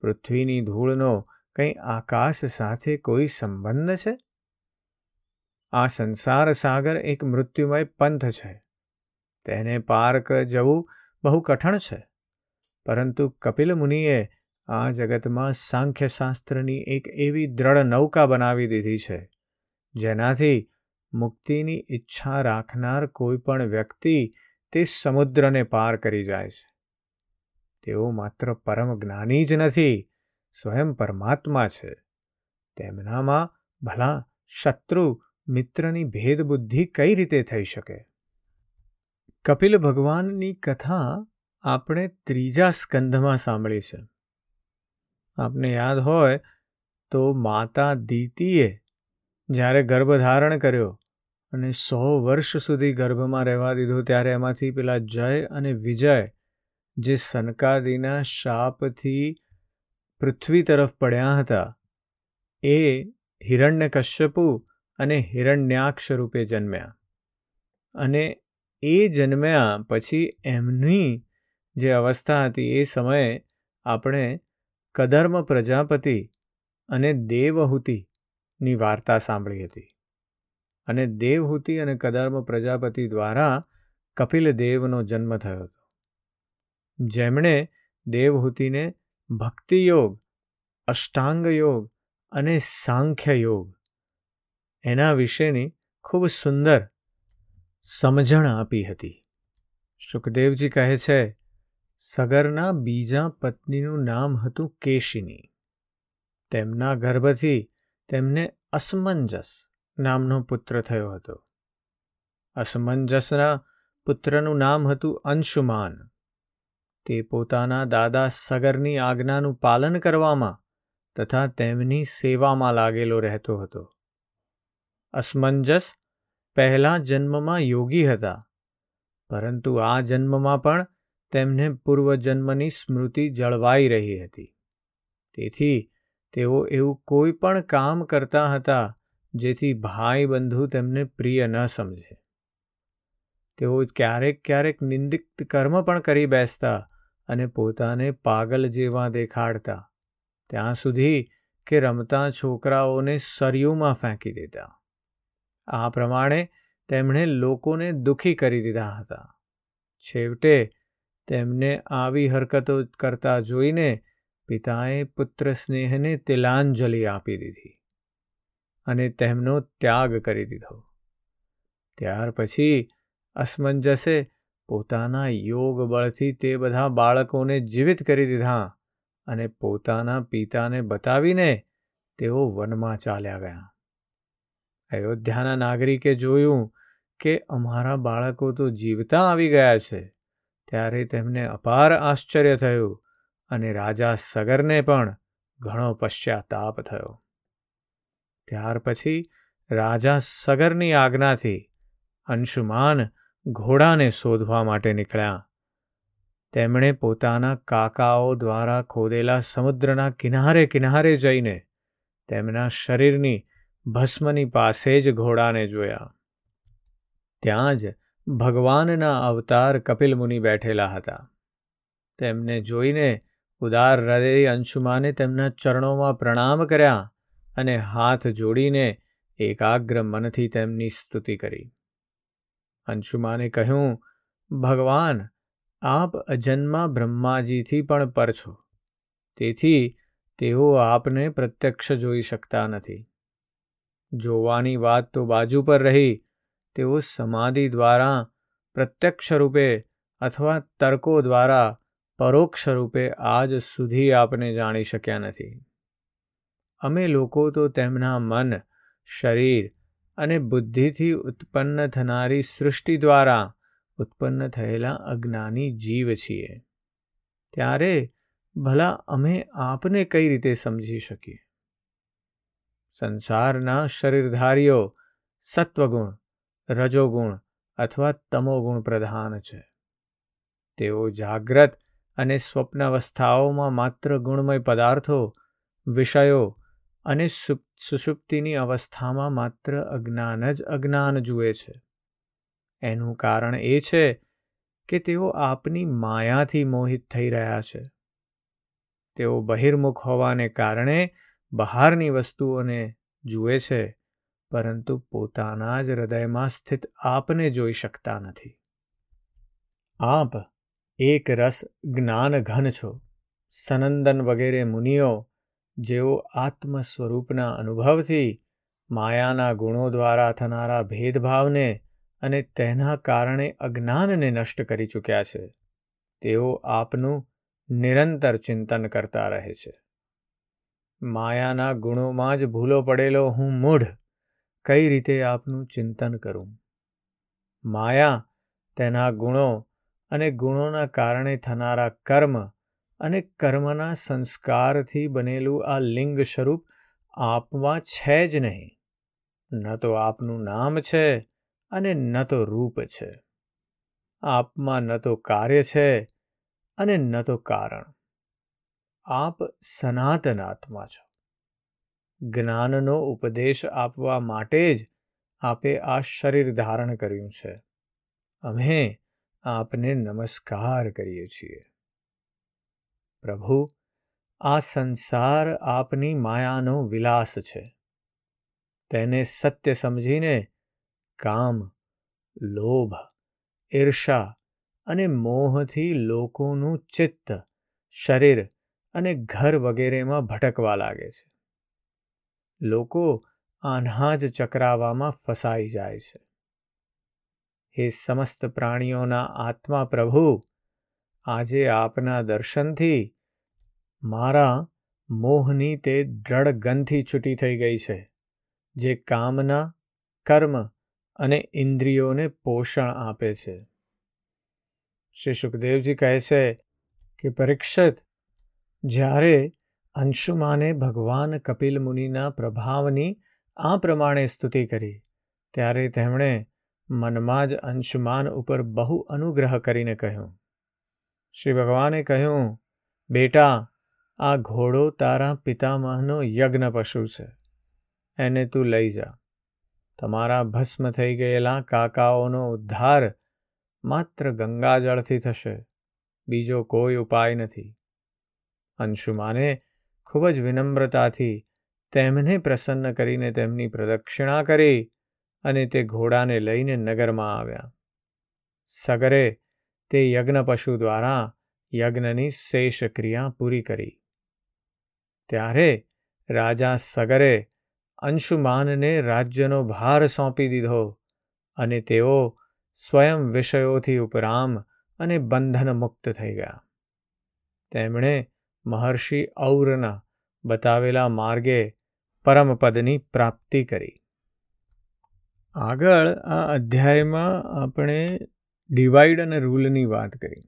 પૃથ્વીની 0.00 0.60
ધૂળનો 0.60 1.28
કંઈ 1.56 1.72
આકાશ 1.72 2.44
સાથે 2.44 2.96
કોઈ 2.96 3.26
સંબંધ 3.26 3.96
છે? 3.96 4.18
આ 5.72 5.86
સંસાર 5.86 6.52
સાગર 6.52 6.96
એક 6.96 7.24
મૃત્યુમય 7.24 7.84
પંથ 7.84 8.24
છે. 8.24 8.62
તેને 9.44 9.78
પાર 9.78 10.42
જવું 10.44 10.88
બહુ 11.24 11.40
કઠણ 11.40 11.78
છે. 11.78 12.06
પરંતુ 12.86 13.28
કપિલ 13.28 13.74
મુનિએ 13.74 14.28
આ 14.68 14.90
જગતમાં 14.90 15.52
સાંખ્યશાસ્ત્રની 15.52 16.78
એક 16.78 17.08
એવી 17.08 17.46
દ્રઢ 17.46 17.84
નૌકા 17.84 18.26
બનાવી 18.26 18.66
દીધી 18.66 18.98
છે, 18.98 19.30
જેનાથી 19.94 20.70
મુક્તિની 21.12 21.86
ઈચ્છા 21.90 22.42
રાખનાર 22.42 23.06
કોઈ 23.06 23.36
પણ 23.36 23.62
વ્યક્તિ 23.62 24.34
તે 24.72 24.84
સમુદ્રને 24.84 25.62
પાર 25.62 25.96
કરી 25.96 26.24
જાય 26.24 26.48
છે. 26.48 26.72
તેઓ 27.82 28.10
માત્ર 28.10 28.54
પરમ 28.54 28.98
જ્ઞાની 28.98 29.44
જ 29.44 29.52
નથી, 29.52 30.10
સ્વયં 30.62 30.92
પરમાત્મા 30.92 31.68
છે. 31.68 31.94
તેમનામાં 32.76 33.54
ભલા 33.82 34.28
શત્રુ 34.62 35.22
મિત્રની 35.48 36.04
ભેદબુદ્ધિ 36.04 36.84
કઈ 36.84 37.14
રીતે 37.14 37.42
થઈ 37.42 37.64
શકે? 37.64 38.06
કપિલ 39.44 39.78
ભગવાનની 39.78 40.54
કથા 40.54 41.26
આપણે 41.62 42.08
ત્રીજા 42.08 42.70
સ્કંધમાં 42.70 43.36
સાંભળી 43.36 43.80
છે. 43.80 43.98
આપને 45.36 45.72
યાદ 45.72 45.98
હોય 45.98 46.40
તો 47.10 47.34
માતા 47.34 47.94
દીતીએ 47.94 48.78
જ્યારે 49.48 49.82
ગર્ભધારણ 49.82 50.58
કર્યો 50.58 50.98
અને 51.52 51.70
સો 51.70 52.20
વર્ષ 52.22 52.56
સુધી 52.56 52.92
ગર્ભમાં 52.92 53.44
રહેવા 53.44 53.74
દીધો, 53.74 54.02
ત્યારે 54.02 54.30
એમાંથી 54.30 54.70
પેલા 54.70 54.98
જય 54.98 55.44
અને 55.44 55.72
વિજય, 55.72 56.28
જે 56.96 57.14
સનકાદીના 57.14 58.22
શાપથી 58.22 59.34
પૃથ્વી 60.20 60.62
તરફ 60.62 60.92
પડ્યા 60.92 61.36
હતા, 61.38 61.78
એ 62.62 63.02
હિરણ્ય 63.48 63.88
કશ્યપુ 63.88 64.68
અને 64.98 65.18
હિરણ્યાક્ષ 65.18 66.12
રૂપે 66.12 66.44
જન્મ્યા. 66.44 66.96
અને 67.94 68.40
એ 68.82 69.08
જન્મ્યા 69.08 69.78
પછી 69.88 70.38
એમની 70.44 71.24
જે 71.76 71.90
અવસ્થા 71.90 72.44
હતી, 72.44 72.70
એ 72.70 72.84
સમયે 72.84 73.44
આપણે 73.84 74.40
કદર્મ 74.94 75.42
પ્રજાપતિ 75.42 76.30
અને 76.88 77.12
દેવહૂતિની 77.12 78.74
વાર્તા 78.74 79.18
સાંભળી 79.18 79.64
હતી. 79.64 79.91
અને 80.86 81.06
દેવહૂતિ 81.06 81.78
અને 81.78 81.94
કદર્મ 81.94 82.42
પ્રજાપતિ 82.42 83.08
દ્વારા 83.08 83.64
કપિલ 84.16 84.52
દેવનો 84.52 85.02
જન્મ 85.02 85.36
થયો 85.36 85.62
હતો. 85.62 85.88
જેમણે 86.98 87.68
દેવહૂતિને 88.06 88.94
ભક્તિયોગ 89.30 90.20
અષ્ટાંગ 90.86 91.46
યોગ 91.46 91.90
અને 92.32 92.58
સાંખ્ય 92.58 93.34
યોગ 93.34 93.74
એના 94.84 95.12
વિશેની 95.12 95.74
ખૂબ 96.04 96.26
સુંદર 96.26 96.88
સમજણ 97.82 98.46
આપી 98.46 98.84
હતી. 98.84 99.26
સુખદેવજી 100.12 100.68
કહે 100.68 100.96
છે, 100.96 101.38
સગરના 101.98 102.72
બીજા 102.72 103.28
પત્નીનું 103.28 104.04
નામ 104.04 104.36
હતું 104.36 104.76
કેશિની. 104.82 105.52
તેમના 106.50 106.94
ગર્ભથી 106.94 107.70
તેમને 108.08 108.54
અસમંજસ 108.72 109.64
નામનો 109.98 110.42
પુત્ર 110.42 110.80
થયો 110.80 111.12
હતો. 111.12 111.44
અસમંજસના 112.54 113.64
પુત્રનું 114.06 114.58
નામ 114.58 114.88
હતું 114.88 115.20
અંશુમાન. 115.24 115.96
તે 117.06 117.22
પોતાના 117.22 117.84
દાદા 117.84 118.28
સગરની 118.28 118.98
આજ્ઞાનું 118.98 119.54
પાલન 119.54 119.98
કરવામાં 119.98 120.58
તથા 121.16 121.46
તેમની 121.46 122.04
સેવામાં 122.04 122.74
લાગેલો 122.74 123.20
રહેતો 123.20 123.58
હતો. 123.58 123.92
અસમંજસ 125.14 125.92
પહેલા 126.56 126.98
જન્મમાં 126.98 127.58
યોગી 127.58 128.06
હતા, 128.12 128.48
પરંતુ 129.30 129.76
આ 129.76 130.00
જન્મમાં 130.00 130.62
પણ 130.62 130.86
તેમને 131.32 131.72
પૂર્વજન્મની 131.74 132.70
સ્મૃતિ 132.70 133.30
જળવાઈ 133.30 133.88
રહી 133.88 134.24
હતી. 134.24 134.54
તેથી 135.34 135.90
તેઓ 136.32 136.66
એવું 136.66 136.96
કોઈ 137.06 137.32
પણ 137.32 137.60
કામ 137.60 138.04
કરતા 138.04 138.46
હતા 138.54 138.96
જેથી 139.34 139.74
ભાઈ 139.74 140.26
બંધુ 140.26 140.66
તેમને 140.66 141.04
પ્રિય 141.04 141.46
ન 141.46 141.66
સમજે. 141.66 142.18
તેઓ 143.58 143.84
ક્યારેક 143.84 144.44
ક્યારેક 144.44 144.82
નિંદિત 144.82 145.42
કર્મ 145.50 145.82
પણ 145.82 146.00
કરી 146.00 146.26
બેસતા 146.26 146.88
અને 147.28 147.46
પોતાને 147.46 148.10
પાગલ 148.10 148.68
જેવા 148.68 149.08
દેખાડતા, 149.08 149.90
ત્યાં 150.50 150.74
સુધી 150.74 151.26
કે 151.66 151.80
રમતા 151.80 152.30
છોકરાઓને 152.30 153.16
સરયુમાં 153.16 153.94
ફેંકી 153.94 154.32
દેતા. 154.32 154.80
આ 155.66 155.88
પ્રમાણે 155.88 156.50
તેમણે 156.88 157.26
લોકોને 157.26 157.92
દુઃખી 157.92 158.34
કરી 158.34 158.62
દીધા 158.62 158.88
હતા. 158.88 159.38
છેવટે 159.98 160.70
તેમને 161.28 161.82
આવી 161.86 162.28
હરકતો 162.28 162.84
કરતા 162.84 163.40
જોઈને 163.40 164.02
પિતાએ 164.48 165.04
પુત્ર 165.04 165.52
સ્નેહને 165.52 166.16
તિલાંજલિ 166.16 167.04
આપી 167.04 167.36
દીધી. 167.36 167.81
અને 168.86 169.08
તેમનો 169.08 169.60
ત્યાગ 169.60 170.16
કરી 170.16 170.44
દીધો. 170.44 170.84
ત્યાર 171.98 172.30
પછી 172.30 172.88
અસમંજસે 173.34 174.32
પોતાના 174.68 175.28
યોગ 175.28 175.80
બળથી 175.80 176.32
તે 176.32 176.56
બધા 176.56 176.88
બાળકોને 176.88 177.60
જીવિત 177.60 178.02
કરી 178.02 178.26
દીધા 178.26 178.76
અને 179.26 179.46
પોતાના 179.46 180.20
પિતાને 180.20 180.80
બતાવીને 180.80 181.62
તેઓ 182.18 182.50
વનમાં 182.50 182.98
ચાલ્યા 182.98 183.38
ગયા. 183.38 183.74
અયોધ્યાના 184.90 185.56
નાગરિકે 185.56 186.14
જોયું 186.14 186.72
કે 187.20 187.38
અમારા 187.48 187.96
બાળકો 187.96 188.52
તો 188.52 188.70
જીવતા 188.70 189.30
આવી 189.30 189.48
ગયા 189.48 189.78
છે, 189.78 190.14
ત્યારે 190.70 191.04
તેમને 191.04 191.46
અપાર 191.46 191.92
આશ્ચર્ય 191.92 192.56
થયું 192.56 193.04
અને 193.48 193.72
રાજા 193.72 194.14
સગરને 194.14 194.80
પણ 194.80 195.16
ઘણો 195.60 195.94
પશ્ચાતાપ 195.94 196.80
થયો. 196.80 197.22
ત્યાર 198.48 198.78
પછી 198.78 199.30
રાજા 199.70 200.18
સગરની 200.18 200.92
આજ્ઞાથી 200.92 201.70
અંશુમાન 202.26 203.08
ઘોડાને 203.46 204.10
શોધવા 204.10 204.64
માટે 204.64 204.92
નીકળ્યા. 204.92 205.48
તેમણે 206.52 206.92
પોતાના 206.92 207.54
કાકાઓ 207.54 208.34
દ્વારા 208.34 208.82
ખોદેલા 208.82 209.40
સમુદ્રના 209.40 210.10
કિનારે 210.10 210.66
કિનારે 210.66 211.16
જઈને 211.16 211.62
તેમના 212.28 212.68
શરીરની 212.68 213.46
ભસ્મની 213.86 214.44
પાસે 214.44 215.00
જ 215.00 215.12
ઘોડાને 215.12 215.66
જોયા. 215.66 216.14
ત્યાં 217.42 217.76
જ 217.76 217.94
ભગવાનના 218.26 219.28
અવતાર 219.28 219.78
કપિલ 219.78 220.14
મુનિ 220.14 220.38
બેઠેલા 220.38 220.86
હતા. 220.86 221.30
તેમને 222.18 222.60
જોઈને 222.60 223.24
ઉદાર 223.60 224.00
હૃદય 224.00 224.46
અંશુમાને 224.46 225.12
તેમના 225.12 225.48
ચરણોમાં 225.48 226.14
પ્રણામ 226.14 226.66
કર્યા 226.66 227.11
અને 227.56 227.76
હાથ 227.76 228.26
જોડીને 228.26 228.98
એકાગ્ર 229.38 230.02
મનથી 230.02 230.48
તેમની 230.48 230.88
સ્તુતિ 230.88 231.36
કરી. 231.36 231.72
અંશુમાને 232.86 233.48
કહ્યું, 233.48 233.98
ભગવાન, 234.60 235.28
આપ 235.82 236.16
અજન્મા 236.16 236.86
બ્રહ્માજીથી 236.86 237.82
પણ 237.82 238.10
પર 238.10 238.32
છો. 238.32 238.58
તેથી 239.36 239.96
તેઓ 240.38 240.72
આપને 240.72 241.28
પ્રત્યક્ષ 241.28 241.92
જોઈ 241.92 242.20
શકતા 242.20 242.66
નથી. 242.66 243.06
જોવાની 244.12 244.76
વાત 244.76 245.12
તો 245.12 245.24
બાજુ 245.24 245.62
પર 245.62 245.82
રહી, 245.82 246.24
તેઓ 246.74 246.98
સમાધિ 246.98 247.68
દ્વારા 247.68 248.30
પ્રત્યક્ષ 248.74 249.32
રૂપે 249.32 249.84
અથવા 250.20 250.60
તર્કો 250.80 251.22
દ્વારા 251.22 251.78
પરોક્ષ 252.18 252.68
રૂપે 252.68 253.10
આજ 253.10 253.54
સુધી 253.54 254.12
આપને 254.12 254.54
જાણી 254.54 254.82
શક્યા 254.82 255.18
નથી. 255.18 255.64
અમે 256.82 257.06
લોકો 257.06 257.50
તો 257.50 257.68
તેમના 257.68 258.18
મન, 258.18 258.52
શરીર 259.04 259.70
અને 260.16 260.38
બુદ્ધિથી 260.38 261.12
ઉત્પન્ન 261.12 261.86
થનારી 261.86 262.42
સૃષ્ટિ 262.42 262.96
દ્વારા 262.96 263.54
ઉત્પન્ન 263.96 264.48
થયેલા 264.48 264.94
અજ્ઞાની 264.94 265.76
જીવ 265.76 266.14
છીએ. 266.14 266.58
ત્યારે 267.54 268.12
ભલા 268.56 268.90
અમે 268.90 269.48
આપને 269.54 270.04
કઈ 270.04 270.28
રીતે 270.28 270.54
સમજી 270.54 270.98
શકીએ? 270.98 271.38
સંસારના 272.98 273.86
શરીરધારીઓ 273.86 274.96
સત્વગુણ, 275.42 276.18
રજોગુણ 276.70 277.40
અથવા 277.76 278.12
તમોગુણ 278.12 278.80
પ્રધાન 278.80 279.40
છે. 279.40 279.72
તેઓ 280.76 281.10
જાગ્રત 281.10 281.78
અને 282.16 282.38
સ્વપ્ન 282.38 282.84
અવસ્થાઓમાં 282.84 283.72
માત્ર 283.72 284.18
ગુણમય 284.18 284.58
પદાર્થો, 284.58 285.36
વિષયો 285.86 286.58
અને 287.04 287.26
સુષુપ્તિની 287.28 288.54
અવસ્થામાં 288.54 289.32
માત્ર 289.32 289.82
અજ્ઞાન 289.84 290.52
જ 290.52 290.62
અજ્ઞાન 290.62 291.18
જુએ 291.18 291.52
છે. 291.52 291.82
એનું 292.82 293.14
કારણ 293.14 293.54
એ 293.54 293.80
છે 293.80 294.20
કે 294.88 294.98
તેઓ 294.98 295.28
આપની 295.28 295.84
માયાથી 295.84 296.64
મોહિત 296.64 297.10
થઈ 297.10 297.30
રહ્યા 297.30 297.60
છે. 297.60 297.90
તેઓ 299.16 299.40
બહિર્મુખ 299.40 300.06
હોવાને 300.06 300.48
કારણે 300.48 301.10
બહારની 301.52 302.10
વસ્તુઓને 302.10 302.94
જુએ 303.24 303.58
છે, 303.58 303.98
પરંતુ 304.50 304.98
પોતાના 304.98 305.82
જ 305.82 305.90
હૃદયમાં 305.90 306.48
સ્થિત 306.48 306.86
આપને 306.96 307.50
જોઈ 307.50 307.72
શકતા 307.72 308.18
નથી. 308.18 308.58
આપ 309.98 310.32
એક 310.98 311.30
રસ 311.30 311.60
જ્ઞાન 311.84 312.42
ઘન 312.42 312.70
છો. 312.70 313.00
સનંદન 313.50 314.22
વગેરે 314.22 314.64
મુનિઓ 314.64 315.28
જેઓ 315.76 316.14
આત્મ 316.34 316.80
સ્વરૂપના 316.80 317.54
અનુભવથી 317.54 318.42
માયાના 318.90 319.52
ગુણો 319.52 319.90
દ્વારા 319.90 320.32
થનારા 320.32 320.82
ભેદભાવને 320.82 321.82
અને 322.22 322.42
તેના 322.42 322.96
કારણે 322.96 323.56
અજ્ઞાનને 323.60 324.30
નષ્ટ 324.30 324.62
કરી 324.62 324.86
ચૂક્યા 324.86 325.24
છે. 325.24 325.54
તેઓ 326.20 326.52
આપનું 326.52 327.28
નિરંતર 327.70 328.36
ચિંતન 328.36 328.86
કરતા 328.86 329.28
રહે 329.28 329.54
છે. 329.54 329.80
માયાના 331.02 331.72
ગુણોમાં 331.72 332.38
જ 332.38 332.44
ભૂલો 332.44 332.82
પડેલો 332.82 333.30
હું 333.30 333.52
મૂઢ. 333.52 333.84
કઈ 334.64 334.88
રીતે 334.88 335.22
આપનું 335.22 335.66
ચિંતન 335.66 336.16
કરું? 336.16 336.58
માયા 337.64 338.28
તેના 338.76 339.10
ગુણો 339.10 339.68
અને 340.10 340.30
ગુણોના 340.30 340.86
કારણે 340.86 341.36
થનારા 341.36 341.88
કર્મ 341.88 342.46
અને 343.02 343.20
કર્મના 343.20 343.94
સંસ્કારથી 343.94 345.06
બનેલું 345.06 345.66
આ 345.66 345.78
લિંગ 345.78 346.20
સ્વરૂપ 346.20 346.66
આપમાં 347.12 347.80
છે 347.80 348.28
જ 348.28 348.36
નહીં. 348.36 348.70
ન 349.52 349.76
તો 349.76 349.92
આપનું 349.92 350.42
નામ 350.42 350.80
છે 350.80 351.18
અને 351.70 351.94
ન 351.94 352.24
તો 352.24 352.44
રૂપ 352.44 352.80
છે. 352.80 353.24
આપમાં 354.22 354.80
ન 354.80 354.98
તો 354.98 355.16
કાર્ય 355.16 355.62
છે 355.62 356.02
અને 356.76 356.96
ન 356.96 357.22
તો 357.22 357.36
કારણ. 357.36 357.84
આપ 359.04 359.36
સનાતન 359.80 360.40
આત્મા 360.40 360.86
છો. 360.86 361.08
જ્ઞાનનો 362.20 362.98
ઉપદેશ 363.00 363.66
આપવા 363.66 364.20
માટે 364.20 364.74
જ 364.74 364.88
આપે 365.40 365.78
આ 365.78 366.00
શરીર 366.00 366.54
ધારણ 366.54 366.96
કર્યું 366.96 367.30
છે. 367.30 367.62
અમે 368.40 369.00
આપને 369.42 369.94
નમસ્કાર 369.94 370.90
કરીએ 370.90 371.26
છીએ. 371.26 371.71
પ્રભુ, 373.22 373.74
આ 374.40 374.58
સંસાર 374.58 375.54
આપની 375.54 376.14
માયાનો 376.14 376.86
વિલાસ 376.86 377.38
છે. 377.38 377.76
તેને 378.90 379.22
સત્ય 379.22 379.72
સમજીને 379.72 380.46
કામ, 381.16 381.70
લોભ 382.42 382.92
ઈર્ષા 383.74 384.38
અને 384.86 385.06
મોહથી 385.06 385.92
લોકોનું 385.92 386.78
ચિત્ત, 386.78 387.42
શરીર 387.90 388.48
અને 388.94 389.14
ઘર 389.14 389.56
વગેરેમાં 389.56 390.20
ભટકવા 390.20 390.76
લાગે 390.76 391.10
છે. 391.10 391.32
લોકો 392.60 393.26
આના 393.62 394.16
જ 394.16 394.32
ચક્રાવામાં 394.32 395.10
ફસાઈ 395.10 395.68
જાય 395.68 395.98
છે. 395.98 396.20
હે 397.78 397.88
સમસ્ત 397.88 398.46
પ્રાણીઓના 398.46 399.24
આત્મા 399.24 399.84
પ્રભુ 399.84 400.46
આજે 401.26 401.68
આપના 401.68 402.22
દર્શનથી 402.22 403.14
મારા 404.02 404.68
મોહની 405.10 405.76
તે 405.76 406.04
દ્રઢ 406.04 406.48
ગંથી 406.48 407.04
છૂટી 407.04 407.34
થઈ 407.34 407.56
ગઈ 407.56 407.76
છે, 407.76 408.10
જે 408.76 408.96
કામના, 408.96 409.72
કર્મ 410.26 410.66
અને 411.16 411.48
ઇન્દ્રિયોને 411.54 412.28
પોષણ 412.28 412.82
આપે 412.82 413.34
છે. 413.34 413.56
શ્રી 415.12 415.34
સુખદેવજી 415.34 415.94
કહે 415.94 416.20
છે 416.20 416.42
કે 417.18 417.28
પરીક્ષિત 417.28 417.96
જ્યારે 418.84 419.52
અંશુમાને 419.94 420.72
ભગવાન 420.72 421.38
કપિલ 421.38 421.78
મુનિના 421.78 422.30
પ્રભાવની 422.30 423.16
આ 423.56 423.76
પ્રમાણે 423.76 424.26
સ્તુતિ 424.26 424.66
કરી, 424.66 425.02
ત્યારે 425.54 425.88
તેમણે 425.88 426.46
મનમાં 426.90 427.46
જ 427.46 427.54
અંશુમાન 427.54 428.28
ઉપર 428.28 428.62
બહુ 428.62 428.98
અનુગ્રહ 428.98 429.58
કરીને 429.58 429.94
કહ્યું 429.94 430.38
શ્રી 431.32 431.52
ભગવાને 431.52 432.02
કહ્યું, 432.02 432.58
બેટા, 433.10 433.70
આ 434.18 434.36
ઘોડો 434.36 434.90
તારા 434.90 435.34
પિતામહનો 435.34 436.22
યજ્ઞ 436.22 436.64
પશુ 436.64 437.06
છે. 437.06 437.26
એને 438.18 438.46
તું 438.46 438.66
લઈ 438.66 438.90
જા. 438.90 439.18
તમારા 439.98 440.42
ભસ્મ 440.42 440.90
થઈ 440.90 441.16
ગયેલા 441.16 441.60
કાકાઓનો 441.60 442.50
ઉદ્ધાર 442.50 443.14
માત્ર 443.84 444.30
ગંગાજળથી 444.30 445.18
થશે. 445.18 445.66
બીજો 446.28 446.64
કોઈ 446.64 446.96
ઉપાય 446.96 447.34
નથી. 447.34 447.76
અંશુમાને 448.78 449.62
ખૂબ 450.06 450.28
જ 450.28 450.40
વિનમ્રતાથી 450.40 451.46
તેમને 451.92 452.38
પ્રસન્ન 452.38 452.92
કરીને 452.92 453.32
તેમની 453.32 453.68
પ્રદક્ષિણા 453.68 454.42
કરી 454.42 454.92
અને 455.44 455.66
તે 455.66 455.82
ઘોડાને 455.82 456.40
લઈને 456.40 456.76
નગરમાં 456.76 457.38
આવ્યા. 457.38 457.72
સગરે 458.68 459.41
તે 459.92 460.12
યજ્ઞ 460.12 460.36
પશુ 460.46 460.76
દ્વારા 460.76 461.34
યજ્ઞની 461.74 462.30
શેષ 462.30 462.84
ક્રિયા 462.84 463.34
પૂરી 463.38 463.62
કરી. 463.62 464.00
ત્યારે 465.28 465.88
રાજા 466.30 466.76
સગરે 466.76 467.50
અંશુમાનને 467.98 469.00
રાજ્યનો 469.00 469.62
ભાર 469.64 470.06
સોંપી 470.06 470.48
દીધો 470.48 471.00
અને 471.56 471.80
તેઓ 471.80 472.38
સ્વયં 472.76 473.18
વિષયોથી 473.18 473.98
ઉપરામ 473.98 474.58
અને 474.98 475.18
બંધન 475.18 475.72
મુક્ત 475.72 476.08
થઈ 476.08 476.34
ગયા. 476.34 476.64
તેમણે 477.70 478.30
મહર્ષિ 478.66 479.28
ઔરના 479.36 480.04
બતાવેલા 480.44 481.08
માર્ગે 481.08 481.76
પરમપદની 482.24 482.98
પ્રાપ્તિ 482.98 483.64
કરી. 483.64 484.02
આગળ 485.54 486.08
આ 486.08 486.52
અધ્યાયમાં 486.54 487.42
આપણે 487.62 488.18
ડિવાઈડ 488.70 489.20
અને 489.20 489.40
રૂલની 489.40 489.84
વાત 489.84 490.12
કરી. 490.12 490.42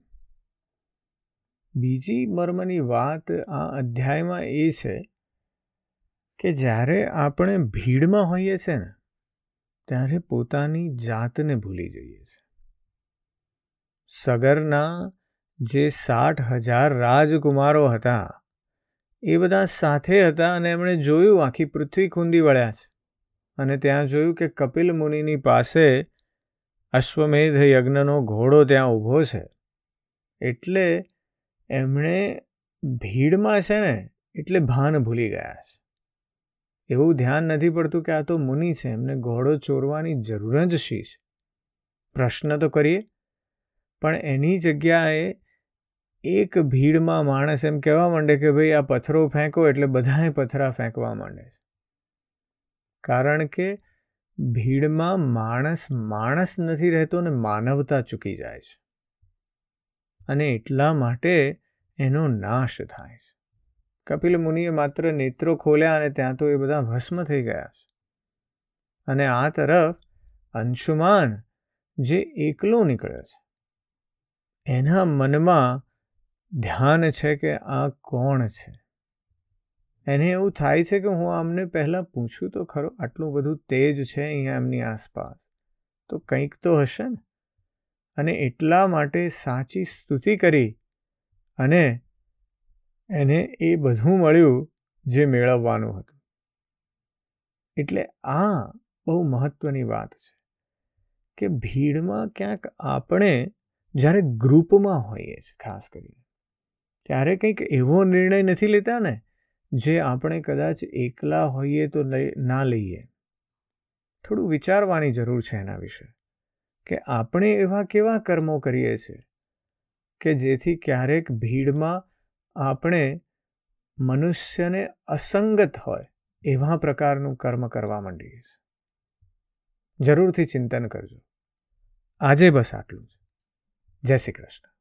બીજી 1.75 2.27
મર્મની 2.27 2.81
વાત 2.81 3.33
આ 3.49 3.65
અધ્યાયમાં 3.79 4.43
એ 4.43 4.71
છે 4.71 5.11
કે 6.41 6.53
જ્યારે 6.53 7.07
આપણે 7.07 7.59
ભીડમાં 7.59 8.25
હોઈએ 8.25 8.57
છીએ 8.57 8.77
ને, 8.77 8.91
ત્યારે 9.89 10.19
પોતાની 10.19 10.95
જાતને 10.95 11.55
ભૂલી 11.55 11.91
જઈએ 11.91 12.23
છીએ 12.23 12.45
સગરના 14.07 15.13
જે 15.59 15.89
સાઠ 15.89 16.41
હજાર 16.41 16.95
રાજકુમારો 16.95 17.89
હતા, 17.89 18.43
એ 19.23 19.37
બધા 19.37 19.65
સાથે 19.65 20.29
હતા 20.29 20.55
અને 20.55 20.71
એમણે 20.71 20.97
જોયું 20.97 21.47
આખી 21.47 21.65
પૃથ્વી 21.65 22.09
ખૂંદી 22.09 22.41
વળ્યા 22.41 22.73
છે. 22.73 22.91
અને 23.59 23.77
ત્યાં 23.77 24.07
જોયું 24.07 24.35
કે 24.35 24.49
કપિલ 24.49 24.93
મુનિની 24.93 25.37
પાસે 25.37 26.14
અશ્વમેધ 26.95 27.55
યજ્ઞનો 27.57 28.23
ઘોડો 28.23 28.65
ત્યાં 28.65 28.89
ઊભો 28.89 29.23
છે. 29.23 29.43
એટલે 30.41 31.05
એમણે 31.71 32.43
ભીડમાં 32.83 33.61
છે 33.61 33.81
ને, 33.81 34.11
એટલે 34.35 34.59
ભાન 34.59 34.99
ભૂલી 34.99 35.31
ગયા 35.31 35.55
છે. 35.55 35.81
એવું 36.91 37.17
ધ્યાન 37.17 37.43
નથી 37.43 37.71
પડતું 37.71 38.03
કે 38.03 38.13
આ 38.13 38.23
તો 38.23 38.39
મુનિ 38.39 38.73
છે, 38.73 38.89
એમને 38.89 39.15
ઘોડો 39.15 39.57
ચોરવાની 39.57 40.23
જરૂર 40.23 40.65
જ 40.65 40.75
શી 40.75 41.03
છે? 41.03 41.23
પ્રશ્ન 42.15 42.59
તો 42.59 42.69
કરીએ. 42.69 43.11
પણ 44.01 44.17
એની 44.17 44.59
જગ્યાએ 44.59 45.35
એક 46.25 46.59
ભીડમાં 46.59 47.27
માણસ 47.27 47.65
એમ 47.65 47.81
કહેવા 47.81 48.09
માંડે 48.09 48.37
કે 48.37 48.51
ભાઈ 48.51 48.71
આ 48.71 48.81
પથ્થરો 48.81 49.29
ફેંકો 49.29 49.69
એટલે 49.69 49.87
બધાએ 49.87 50.31
પથરા 50.31 50.71
ફેંકવા 50.71 51.15
માંડે 51.15 51.43
છે. 51.43 51.61
કારણ 53.05 53.47
કે 53.47 53.79
ભીડમાં 54.39 55.21
માણસ 55.21 55.91
માણસ 55.91 56.59
નથી 56.59 56.91
રહેતો 56.91 57.21
ને 57.21 57.31
માનવતા 57.31 58.01
ચૂકી 58.01 58.37
જાય 58.37 58.61
છે. 58.61 58.81
અને 60.29 60.49
એટલા 60.49 60.93
માટે 60.93 61.61
એનો 61.99 62.29
નાશ 62.29 62.83
થાય 62.83 63.17
છે. 63.17 63.35
કપિલ 64.07 64.37
મુનિએ 64.37 64.71
માત્ર 64.71 65.13
નેત્રો 65.13 65.57
ખોલ્યા 65.57 65.97
અને 65.97 66.11
ત્યાં 66.11 66.37
તો 66.37 66.49
એ 66.49 66.57
બધા 66.57 66.81
ભસ્મ 66.81 67.23
થઈ 67.23 67.43
ગયા 67.43 67.67
છે. 67.67 67.91
અને 69.07 69.27
આ 69.27 69.49
તરફ 69.49 69.97
અંશુમાન 70.53 71.43
જે 71.99 72.17
એકલો 72.37 72.85
નીકળ્યો 72.85 73.23
છે. 73.23 73.45
એના 74.67 75.05
મનમાં 75.05 75.89
ધ્યાન 76.53 77.11
છે 77.11 77.37
કે 77.37 77.57
આ 77.57 77.89
કોણ 77.89 78.49
છે? 78.49 78.84
એને 80.07 80.27
એવું 80.27 80.51
થાય 80.51 80.85
છે 80.85 81.01
કે 81.01 81.09
હું 81.09 81.35
આમને 81.39 81.65
પહેલાં 81.65 82.05
પૂછું 82.05 82.51
તો 82.51 82.65
ખરો, 82.65 82.89
આટલું 82.99 83.33
બધું 83.33 83.57
તેજ 83.69 84.05
છે 84.05 84.23
અહીંયા 84.23 84.57
એમની 84.57 84.83
આસપાસ. 84.83 85.37
તો 86.09 86.19
કંઈક 86.19 86.55
તો 86.63 86.81
હશે 86.81 87.05
ને. 87.05 87.17
અને 88.19 88.33
એટલા 88.33 88.87
માટે 88.87 89.29
સાચી 89.29 89.85
સ્તુતિ 89.85 90.37
કરી 90.37 90.71
અને 91.59 92.01
એને 93.11 93.39
એ 93.61 93.77
બધું 93.77 94.19
મળ્યું 94.19 94.71
જે 95.07 95.27
મેળવવાનું 95.27 95.99
હતું. 95.99 96.19
એટલે 97.77 98.05
આ 98.25 98.73
બહુ 99.07 99.23
મહત્ત્વની 99.23 99.83
વાત 99.83 100.13
છે 100.15 100.33
કે 101.39 101.49
ભીડમાં 101.49 102.29
ક્યાંક 102.29 102.67
આપણે 102.67 103.33
જ્યારે 103.95 104.21
ગ્રુપમાં 104.21 105.01
હોઈએ 105.01 105.35
છીએ 105.37 105.59
ખાસ 105.65 105.89
કરીને, 105.93 106.23
ત્યારે 107.05 107.37
કંઈક 107.37 107.63
એવો 107.63 108.05
નિર્ણય 108.05 108.43
નથી 108.43 108.67
લેતા 108.67 108.99
ને 108.99 109.15
જે 109.75 110.01
આપણે 110.01 110.41
કદાચ 110.41 110.83
એકલા 110.83 111.47
હોઈએ 111.47 111.87
તો 111.87 112.03
ના 112.37 112.65
લઈએ. 112.65 113.05
થોડું 114.29 114.49
વિચારવાની 114.49 115.13
જરૂર 115.13 115.41
છે 115.41 115.57
એના 115.57 115.77
વિશે. 115.77 116.15
કે 116.87 116.99
આપણે 117.07 117.53
એવા 117.53 117.85
કેવા 117.85 118.19
કર્મો 118.19 118.59
કરીએ 118.59 118.97
છીએ 118.97 119.23
કે 120.21 120.35
જેથી 120.35 120.77
ક્યારેક 120.77 121.33
ભીડમાં 121.33 122.09
આપણે 122.57 123.21
મનુષ્યને 123.99 124.89
અસંગત 125.07 125.77
હોય 125.87 126.07
એવા 126.43 126.77
પ્રકારનું 126.77 127.37
કર્મ 127.37 127.69
કરવા 127.69 128.01
માંડીએ 128.01 128.31
છીએ. 128.31 128.61
જરૂરથી 130.01 130.47
ચિંતન 130.47 130.87
કરજો. 130.87 131.21
આજે 132.21 132.51
બસ 132.51 132.75
આટલું 132.75 133.07
જ. 133.07 133.09
જય 134.03 134.17
શ્રી 134.17 134.33
કૃષ્ણ. 134.33 134.74